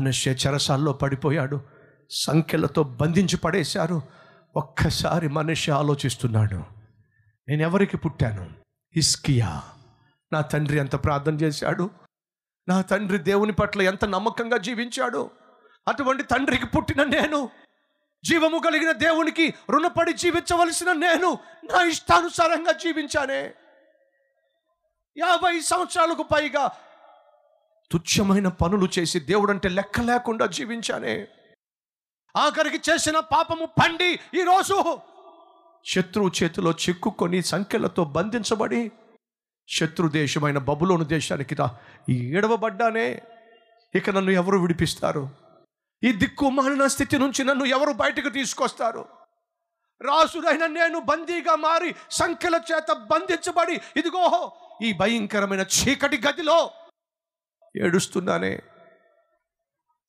మనుష్య 0.00 0.30
చెరసాల్లో 0.30 0.92
పడిపోయాడు. 0.92 1.60
సంఖ్యలతో 2.10 2.82
బంధించి 2.82 3.36
పడేశారు. 3.36 4.02
ఒక్కసారి 4.56 5.28
మనిషి 5.28 5.70
ఆలోచిస్తున్నాడు. 5.70 6.64
నేను 7.48 7.62
ఎవరికి 7.62 7.96
పుట్టాను? 7.96 8.50
ఇస్కియా 8.96 9.62
నా 10.32 10.40
తండ్రి 10.40 10.78
ఎంత 10.78 11.04
ప్రార్థన 11.04 11.34
చేశాడు? 11.34 11.90
నా 12.68 12.82
తండ్రి 12.82 13.18
దేవుని 13.18 13.52
పట్ల 13.52 13.82
ఎంత 13.82 14.04
నమ్మకంగా 14.04 14.56
జీవించాడు? 14.56 15.30
అటువంటి 15.88 16.22
తండ్రికి 16.22 16.66
పుట్టిన 16.66 17.04
నేను 17.04 17.50
జీవము 18.24 18.58
కలిగిన 18.58 18.92
దేవునికి 18.92 19.54
రుణపడి 19.70 20.12
జీవించవలసిన 20.12 20.92
నేను 20.92 21.38
నా 21.64 21.82
ఇష్టానుసారంగా 21.82 22.72
జీవించానే. 22.72 23.40
యాభై 25.18 25.60
సంవత్సరాలకు 25.60 26.22
పైగా 26.22 26.70
తుచ్చమైన 27.92 28.48
పనులు 28.48 28.88
చేసి 28.98 29.20
దేవుడంటే 29.20 29.68
లెక్క 29.68 30.00
లేకుండా 30.00 30.46
జీవించానే. 30.46 31.28
ఆఖరికి 32.36 32.80
చేసిన 32.90 33.18
పాపము 33.18 33.64
పండి 33.64 34.18
ఈరోజు 34.34 34.98
శత్రువు 35.84 36.30
చేతిలో 36.42 36.70
చిక్కుకొని 36.70 37.42
సంఖ్యలతో 37.42 38.04
బంధించబడి 38.04 38.90
శత్రు 39.68 40.08
దేశమైన 40.08 40.58
బబులోను 40.58 41.04
దేశానికి 41.04 41.54
రా. 41.54 41.78
ఏడవబడ్డానే. 42.10 43.22
ఇక 43.94 44.10
నన్ను 44.10 44.30
ఎవరు 44.30 44.58
విడిపిస్తారు? 44.58 45.30
ఈ 46.04 46.12
దిక్కుమాలిన 46.12 46.86
స్థితి 46.86 47.18
నుంచి 47.18 47.44
నన్ను 47.44 47.64
ఎవరు 47.64 47.92
బయటకు 47.92 48.28
తీసుకొస్తారు? 48.28 49.08
రాసుడైన 50.02 50.66
నేను 50.66 51.00
బందీగా 51.00 51.54
మారి 51.54 51.94
సంఖ్యల 52.10 52.60
చేత 52.72 52.92
బంధించబడి 52.92 53.80
ఇదిగో 53.96 54.52
ఈ 54.82 54.92
భయంకరమైన 54.92 55.60
చీకటి 55.60 56.18
గదిలో 56.26 56.70
ఏడుస్తున్నానే. 57.76 58.60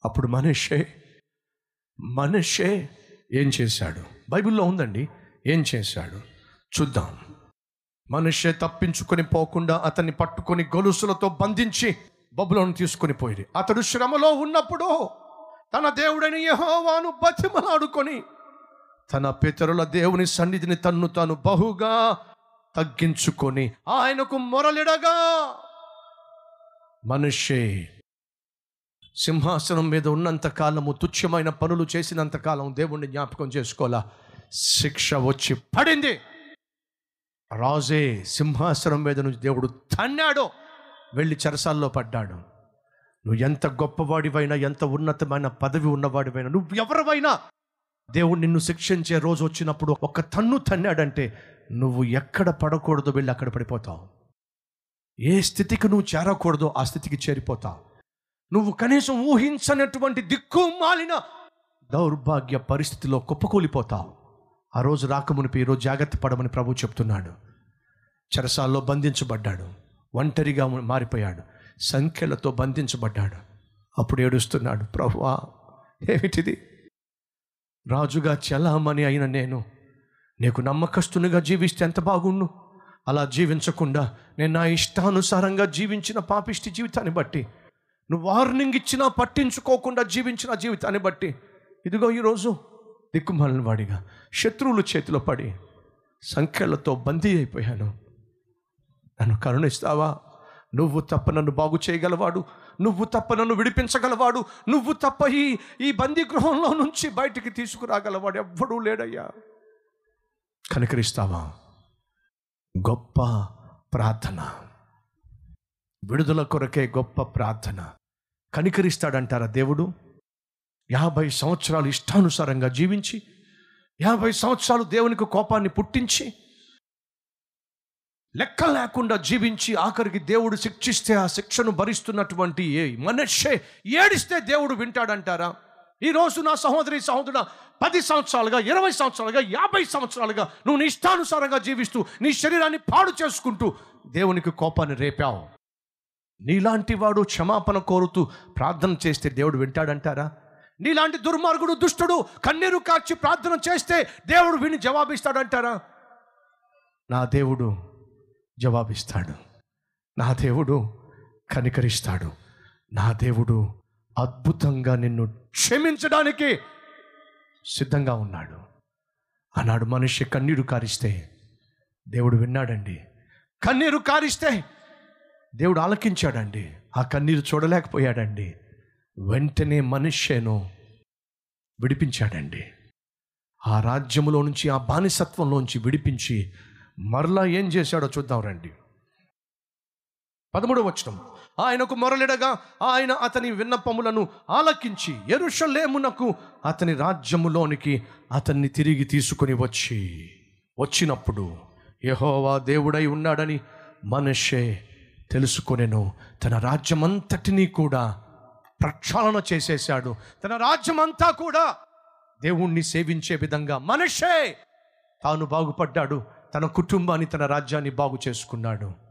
అప్పుడు 0.05 0.27
మనిషే 0.27 1.03
మనిషే 2.01 2.89
ఏం 3.31 3.51
చేశాడు? 3.61 4.01
బైబిల్లో 4.29 4.63
ఉందండి 4.63 5.07
ఏం 5.47 5.63
చేశాడు? 5.75 6.21
చూద్దాం. 6.79 7.19
మనిషే 8.11 8.51
తప్పించుకొని 8.51 9.23
పోకుండా 9.23 9.81
అతన్ని 9.85 10.11
పట్టుకొని 10.11 10.63
గొలుసులతో 10.75 11.29
బంధించి 11.29 11.95
బబులను 12.33 12.73
తీసుకొని 12.73 13.13
పోయి 13.13 13.45
అతడు 13.55 13.81
శ్రమలో 13.81 14.31
ఉన్నప్పుడు 14.31 15.09
తన 15.73 15.89
దేవుడని 15.89 16.45
యహోవాను 16.45 17.13
బతిమలాడుకొని 17.23 18.23
తన 19.13 19.29
పితరుల 19.29 19.83
దేవుని 19.83 20.25
సన్నిధిని 20.25 20.75
తన్ను 20.75 21.07
తాను 21.07 21.35
బహుగా 21.35 22.17
తగ్గించుకొని 22.75 23.71
ఆయనకు 23.87 24.37
మొరలిడగా 24.37 25.15
మనిషే 27.05 27.89
సింహాసనం 29.15 29.89
మీద 29.89 30.07
ఉన్నంత 30.07 30.47
కాలము 30.47 30.91
తుచ్చమైన 30.91 31.49
పనులు 31.49 31.87
చేసినంత 31.95 32.37
కాలం 32.37 32.75
దేవుణ్ణి 32.75 33.07
జ్ఞాపకం 33.07 33.47
చేసుకోవాలా? 33.47 34.09
శిక్ష 34.51 35.13
వచ్చి 35.13 35.53
పడింది. 35.53 36.19
రాజే 37.57 38.23
సింహాసనం 38.23 39.03
మీద 39.03 39.19
నుంచి 39.19 39.35
దేవుడు 39.35 39.67
తన్నాడు. 39.67 40.49
వెళ్ళి 41.15 41.37
చెరసాల్లో 41.47 41.89
పడ్డాడు. 41.89 42.33
నువ్వు 43.27 43.35
ఎంత 43.35 43.67
గొప్పవాడివైనా 43.67 44.55
ఎంత 44.55 44.83
ఉన్నతమైన 44.83 45.47
పదవి 45.47 45.87
ఉన్నవాడివైనా 45.87 46.49
నువ్వు 46.49 46.75
ఎవరివైనా 46.75 47.39
దేవుడు 48.11 48.39
నిన్ను 48.39 48.59
శిక్షించే 48.59 49.19
రోజు 49.19 49.43
వచ్చినప్పుడు 49.43 49.97
ఒక 50.03 50.21
తన్ను 50.21 50.57
తన్నాడంటే 50.57 51.37
నువ్వు 51.71 52.03
ఎక్కడ 52.03 52.49
పడకూడదు 52.49 53.09
వెళ్ళి 53.09 53.31
అక్కడ 53.31 53.49
పడిపోతావు. 53.49 54.20
ఏ 55.19 55.41
స్థితికి 55.41 55.89
నువ్వు 55.89 56.17
చేరకూడదో 56.17 56.73
ఆ 56.77 56.83
స్థితికి 56.83 57.29
చేరిపోతావు 57.29 57.91
నువ్వు 58.53 58.71
కనీసం 58.71 59.25
ఊహించనటువంటి 59.25 60.21
దిక్కు 60.21 60.59
మాలిన 60.59 61.21
దౌర్భాగ్య 61.91 62.57
పరిస్థితిలో 62.57 63.19
కుప్పకూలిపోతావు 63.19 64.13
ఆ 64.75 64.81
రోజు 64.81 65.07
రాకమునిపి 65.07 65.61
ఈరోజు 65.61 65.79
జాగ్రత్త 65.79 66.17
పడమని 66.17 66.47
ప్రభు 66.47 66.71
చెప్తున్నాడు. 66.71 67.31
చెరసాల్లో 68.37 68.81
బంధించబడ్డాడు. 68.81 69.73
ఒంటరిగా 70.15 70.67
మారిపోయాడు. 70.67 71.41
సంఖ్యలతో 71.81 72.51
బంధించబడ్డాడు. 72.51 73.35
అప్పుడు 73.97 74.21
ఏడుస్తున్నాడు 74.21 74.83
ప్రభువా 74.85 75.39
ఏమిటిది? 76.09 76.67
రాజుగా 77.91 78.37
చలామణి 78.53 79.03
అయిన 79.03 79.25
నేను. 79.25 79.63
నీకు 80.41 80.61
నమ్మకస్తునిగా 80.61 81.39
జీవిస్తే 81.39 81.85
ఎంత 81.85 81.99
బాగుండు? 81.99 82.49
అలా 83.07 83.25
జీవించకుండా 83.25 84.17
నేను 84.39 84.53
నా 84.53 84.65
ఇష్టానుసారంగా 84.65 85.65
జీవించిన 85.65 86.19
పాపిష్టి 86.19 86.69
జీవితాన్ని 86.69 87.13
బట్టి 87.13 87.47
నువ్వు 88.11 88.27
వార్నింగ్ 88.27 88.73
ఇచ్చినా 88.73 89.07
పట్టించుకోకుండా 89.07 90.03
జీవించిన 90.03 90.53
జీవితాన్ని 90.53 90.99
బట్టి 90.99 91.35
ఇదిగో 91.85 92.11
ఈరోజు 92.11 92.49
దిక్కుమాలిన 93.15 93.61
వాడిగా 93.61 94.09
శత్రువులు 94.33 94.83
చేతిలో 94.95 95.19
పడి 95.19 95.53
సంఖ్యలతో 96.23 96.95
బందీ 96.95 97.35
అయిపోయాను. 97.37 97.99
నన్ను 99.21 99.39
కరుణిస్తావా? 99.39 100.17
నువ్వు 100.75 101.01
తప్ప 101.01 101.31
నన్ను 101.31 101.51
బాగు 101.51 101.79
చేయగలవాడు 101.89 102.43
నువ్వు 102.81 103.05
తప్ప 103.05 103.33
నన్ను 103.33 103.53
విడిపించగలవాడు 103.53 104.43
నువ్వు 104.69 104.93
తప్ప 104.93 105.27
ఈ 105.27 105.57
ఈ 105.81 105.91
బందీ 105.91 106.21
గృహంలో 106.21 106.73
నుంచి 106.73 107.09
బయటికి 107.09 107.49
తీసుకురాగలవాడు 107.49 108.37
ఎవ్వడూ 108.37 108.79
లేడయ్యా. 108.79 109.29
కనికరిస్తావా? 110.71 111.53
గొప్ప 112.77 113.21
ప్రార్థన. 113.93 114.59
విడుదల 116.03 116.43
కొరకే 116.43 116.87
గొప్ప 116.87 117.21
ప్రార్థన. 117.21 117.91
కనికరిస్తాడంటారా 118.53 119.45
దేవుడు? 119.45 119.93
యాభై 120.91 121.29
సంవత్సరాలు 121.29 121.87
ఇష్టానుసారంగా 121.87 122.67
జీవించి 122.67 123.23
యాభై 124.01 124.31
సంవత్సరాలు 124.31 124.83
దేవునికి 124.83 125.25
కోపాన్ని 125.25 125.69
పుట్టించి 125.69 126.33
లెక్క 128.35 128.63
లేకుండా 128.63 129.15
జీవించి 129.15 129.75
ఆఖరికి 129.75 130.19
దేవుడు 130.19 130.55
శిక్షిస్తే 130.55 131.13
ఆ 131.13 131.27
శిక్షను 131.27 131.71
భరిస్తున్నటువంటి 131.71 132.63
ఏ 132.63 132.95
మనిషే 132.97 133.61
ఏడిస్తే 133.85 134.39
దేవుడు 134.39 134.73
వింటాడంటారా? 134.73 135.55
ఈరోజు 136.03 136.41
నా 136.41 136.55
సహోదరి 136.55 137.01
సహోదరుడు 137.01 137.70
పది 137.81 138.01
సంవత్సరాలుగా 138.01 138.59
ఇరవై 138.59 138.91
సంవత్సరాలుగా 138.91 139.39
యాభై 139.39 139.83
సంవత్సరాలుగా 139.83 140.43
నువ్వు 140.67 140.79
నీ 140.79 140.85
ఇష్టానుసారంగా 140.85 141.57
జీవిస్తూ 141.57 142.05
నీ 142.21 142.33
శరీరాన్ని 142.33 142.79
పాడు 142.79 143.11
చేసుకుంటూ 143.23 143.73
దేవునికి 144.07 144.51
కోపాన్ని 144.51 144.95
రేపావు. 144.95 145.49
నీలాంటి 146.41 146.93
వాడు 146.93 147.21
క్షమాపణ 147.21 147.77
కోరుతూ 147.77 148.27
ప్రార్థన 148.57 148.95
చేస్తే 149.07 149.29
దేవుడు 149.29 149.57
వింటాడంటారా? 149.57 150.31
నీలాంటి 150.81 151.17
దుర్మార్గుడు 151.17 151.73
దుష్టుడు 151.73 152.25
కన్నీరు 152.43 152.77
కార్చి 152.77 153.15
ప్రార్థన 153.15 153.57
చేస్తే 153.69 154.03
దేవుడు 154.03 154.57
విని 154.57 154.77
జవాబిస్తాడంటారా? 154.77 155.79
నా 157.11 157.25
దేవుడు 157.25 157.75
జవాబిస్తాడు. 158.59 159.33
నా 160.17 160.33
దేవుడు 160.33 160.97
కనికరిస్తాడు. 161.51 162.31
నా 162.93 163.11
దేవుడు 163.11 163.73
అద్భుతంగా 164.19 164.95
నిన్ను 164.95 165.27
క్షమించడానికి 165.31 166.59
సిద్ధంగా 167.65 168.13
ఉన్నాడు. 168.13 168.61
ఆనాడు 169.57 169.85
మనిషి 169.85 170.25
కన్నీరు 170.25 170.63
కారిస్తే 170.63 171.29
దేవుడు 172.09 172.37
విన్నాడండి. 172.37 173.05
కన్నీరు 173.63 173.97
కారిస్తే 173.97 174.63
దేవుడు 175.55 175.79
ఆలకించాడండి. 175.79 176.75
ఆ 176.97 177.01
కన్నీరు 177.01 177.39
చూడలేకపోయాడండి. 177.39 178.55
వెంటనే 179.17 179.81
మనిషేను 179.81 180.71
విడిపించాడండి. 181.81 182.71
ఆ 183.67 183.81
రాజ్యములో 183.81 184.41
నుంచి 184.41 184.69
ఆ 184.69 184.77
బానిసత్వంలోంచి 184.77 185.79
విడిపించి 185.79 186.53
మరలా 186.99 187.45
ఏం 187.45 187.67
చేశాడో 187.67 188.09
చూద్దాం 188.17 188.41
రండి. 188.41 188.71
పదమూడవ 190.55 190.87
వచనం. 190.87 191.21
ఆయనకు 191.61 191.95
మొరలిడగా 191.95 192.57
ఆయన 192.83 193.11
అతని 193.11 193.51
విన్నపములను 193.51 194.27
ఆలకించి 194.49 195.15
ఎరుషలేమునకు 195.29 196.35
అతని 196.65 196.93
రాజ్యములోనికి 196.93 198.03
అతన్ని 198.31 198.67
తిరిగి 198.67 199.03
తీసుకొని 199.03 199.53
వచ్చి. 199.53 200.29
వచ్చినప్పుడు 200.79 201.57
యహోవా 202.05 202.57
దేవుడై 202.57 203.05
ఉన్నాడని 203.05 203.59
మనిషే 204.05 204.87
తెలుసుకొనెను. 205.31 206.13
తన 206.43 206.59
రాజ్యమంతటినీ 206.59 207.65
కూడా 207.65 208.21
ప్రక్షాళన 208.81 209.41
చేసేశాడు. 209.53 210.15
తన 210.43 210.57
రాజ్యమంతా 210.57 211.31
కూడా 211.31 211.75
దేవుణ్ణి 212.43 212.83
సేవించే 212.83 213.35
విధంగా 213.35 213.77
మనిషే 213.77 214.57
తాను 215.23 215.45
బాగుపడ్డాడు. 215.45 216.23
తన 216.55 216.65
కుటుంబాన్ని 216.65 217.25
తన 217.25 217.45
రాజ్యాన్ని 217.45 217.89
బాగు 217.89 218.17
చేసుకున్నాడు. 218.27 219.10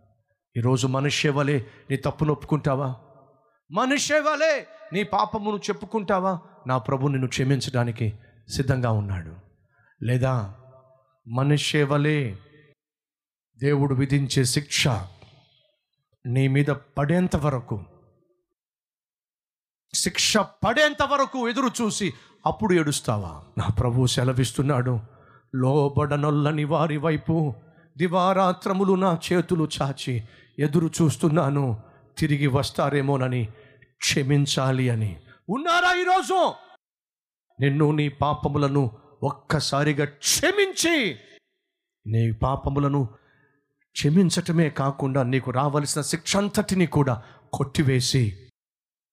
ఈరోజు 0.56 0.87
మనుష్య 0.87 1.31
వలె 1.31 1.61
నీ 1.91 1.97
తప్పును 1.97 2.32
ఒప్పుకుంటావా 2.32 2.97
మనుష్య 3.73 4.20
వలె 4.20 4.64
నీ 4.93 5.02
పాపమును 5.02 5.56
చెప్పుకుంటావా? 5.56 6.41
నా 6.67 6.79
ప్రభు 6.79 7.08
నిన్ను 7.08 7.29
క్షమించడానికి 7.29 8.19
సిద్ధంగా 8.49 8.91
ఉన్నాడు. 8.91 9.37
లేదా 10.02 10.56
మనుష్య 11.29 11.85
వలె 11.85 12.37
దేవుడు 13.58 13.94
విధించే 13.94 14.44
శిక్ష 14.44 14.88
నీ 16.26 16.49
మీద 16.49 16.67
పడేంత 16.67 17.37
వరకు 17.37 17.85
శిక్ష 19.94 20.37
పడేంత 20.37 21.02
వరకు 21.02 21.49
ఎదురు 21.49 21.82
చూసి 21.82 22.12
అప్పుడు 22.47 22.75
ఏడుస్తావా? 22.75 23.44
నా 23.58 23.67
ప్రభు 23.69 24.06
సెలవిస్తున్నాడు 24.06 25.00
లోబడనొల్లని 25.55 26.64
వారి 26.64 26.97
వైపు 26.97 27.55
దివారాత్రములు 28.00 28.93
నా 28.93 29.19
చేతులు 29.32 29.69
చాచి 29.82 30.23
ఎదురు 30.58 30.91
చూస్తున్నాను. 31.02 31.82
తిరిగి 32.19 32.47
వస్తారేమోనని 32.47 33.49
క్షమించాలి 33.97 34.91
అని. 34.91 35.20
ఉన్నారా 35.49 36.00
ఈరోజు? 36.00 36.52
నిన్ను 37.61 37.91
నీ 37.91 38.08
పాపములను 38.08 38.91
ఒక్కసారిగా 39.23 40.05
క్షమించి. 40.05 41.17
నీ 42.06 42.32
పాపములను 42.32 43.08
క్షమించటమే 43.93 44.70
కాకుండా 44.70 45.23
నీకు 45.23 45.50
రావలసిన 45.50 46.02
శిక్ష 46.02 46.37
అంతటిని 46.37 46.87
కూడా 46.87 47.23
కొట్టివేసి 47.52 48.37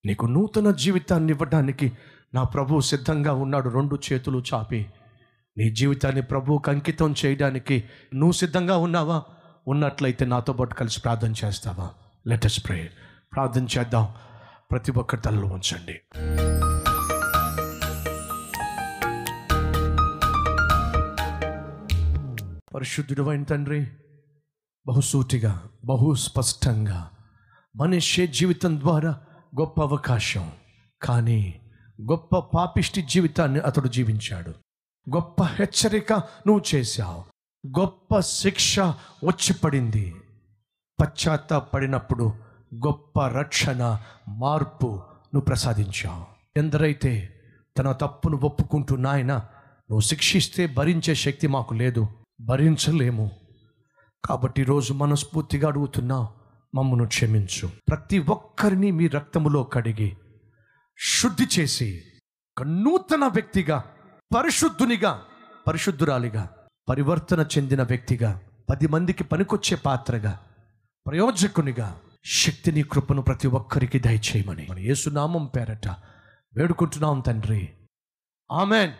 నీకు 0.05 0.25
నూతన 0.25 0.71
జీవితాన్ని 0.71 1.33
ఇవ్వడానికి 1.33 1.91
నా 2.33 2.43
ప్రభు 2.43 2.79
సిద్ధంగా 2.79 3.33
ఉన్నాడు. 3.33 3.69
రెండు 3.69 3.99
చేతులు 4.13 4.43
చాపి 4.53 4.85
నీ 5.57 5.69
జీవితాన్ని 5.69 6.21
ప్రభువుకు 6.21 6.71
అంకితం 6.71 7.15
చేయడానికి 7.25 7.83
నువ్వు 8.15 8.31
సిద్ధంగా 8.31 8.77
ఉన్నావా? 8.77 9.23
ఉన్నట్లయితే 9.67 10.25
నాతో 10.25 10.53
పాటు 10.53 10.75
కలిసి 10.75 11.01
ప్రార్థన 11.01 11.33
చేస్తావా? 11.45 11.89
లెటస్ 12.27 12.65
ప్రే 12.67 12.91
ప్రార్థన 13.33 13.67
చేద్దాం. 13.77 14.07
ప్రతి 14.71 14.91
ఒక్కరి 14.91 15.21
తలలో 15.21 15.47
ఉంచండి 15.47 16.01
పరిశుద్ధుడు 22.75 23.29
అయిన 23.29 23.43
తండ్రి 23.43 23.87
బహుసూటిగా 24.87 25.69
బహు 25.85 26.15
స్పష్టంగా 26.15 27.11
మనిషి 27.75 28.27
జీవితం 28.27 28.79
ద్వారా 28.79 29.09
గొప్ప 29.59 29.81
అవకాశం 29.81 30.51
కానీ 31.01 31.61
గొప్ప 32.01 32.37
పాపిష్టి 32.37 33.01
జీవితాన్ని 33.01 33.59
అతడు 33.59 33.87
జీవించాడు. 33.87 34.53
గొప్ప 35.15 35.43
హెచ్చరిక 35.43 36.13
నువ్వు 36.13 36.61
చేశావు. 36.75 37.23
గొప్ప 37.79 38.19
శిక్ష 38.19 38.79
వచ్చి 38.79 39.53
పడింది. 39.53 40.15
పశ్చాత్తాపడినప్పుడు 41.01 42.33
గొప్ప 42.75 43.27
రక్షణ 43.27 43.99
మార్పు 44.27 44.85
నువ్వు 44.85 45.41
ప్రసాదించావు. 45.41 46.25
ఎందరైతే 46.57 47.41
తన 47.77 47.91
తప్పును 47.91 48.37
ఒప్పుకుంటూ 48.37 48.95
నాయన 48.95 49.33
నువ్వు 49.33 49.99
శిక్షిస్తే 49.99 50.67
భరించే 50.67 51.15
శక్తి 51.15 51.47
మాకు 51.47 51.73
లేదు. 51.73 52.07
భరించలేము. 52.41 53.31
కాబట్టి 54.25 54.61
ఈరోజు 54.61 54.93
మనస్ఫూర్తిగా 54.93 55.67
అడుగుతున్నా 55.67 56.29
మమ్మను 56.75 57.07
క్షమించు. 57.07 57.69
ప్రతి 57.89 58.19
ఒక్కరిని 58.19 58.91
మీ 58.91 59.07
రక్తములో 59.07 59.63
కడిగి 59.63 60.17
శుద్ధి 61.19 61.45
చేసి 61.59 62.03
ఒక 62.57 62.63
నూతన 62.63 63.27
వ్యక్తిగా 63.27 63.83
పరిశుద్ధునిగా 64.35 65.21
పరిశుద్ధురాలిగా 65.67 66.55
పరివర్తన 66.89 67.45
చెందిన 67.57 67.83
వ్యక్తిగా 67.83 68.41
పది 68.69 68.87
మందికి 68.87 69.23
పనికొచ్చే 69.23 69.77
పాత్రగా 69.77 70.39
ప్రయోజకునిగా 71.07 72.01
శక్తిని 72.25 72.83
కృపను 72.83 73.21
ప్రతి 73.21 73.47
ఒక్కరికి 73.47 73.99
దయచేయమని. 73.99 74.67
మన 74.69 74.79
యేసునామం 74.79 75.45
పేరట 75.45 75.87
వేడుకుంటున్నాం 76.55 77.19
తండ్రి. 77.19 77.69
ఆమెన్. 78.51 78.91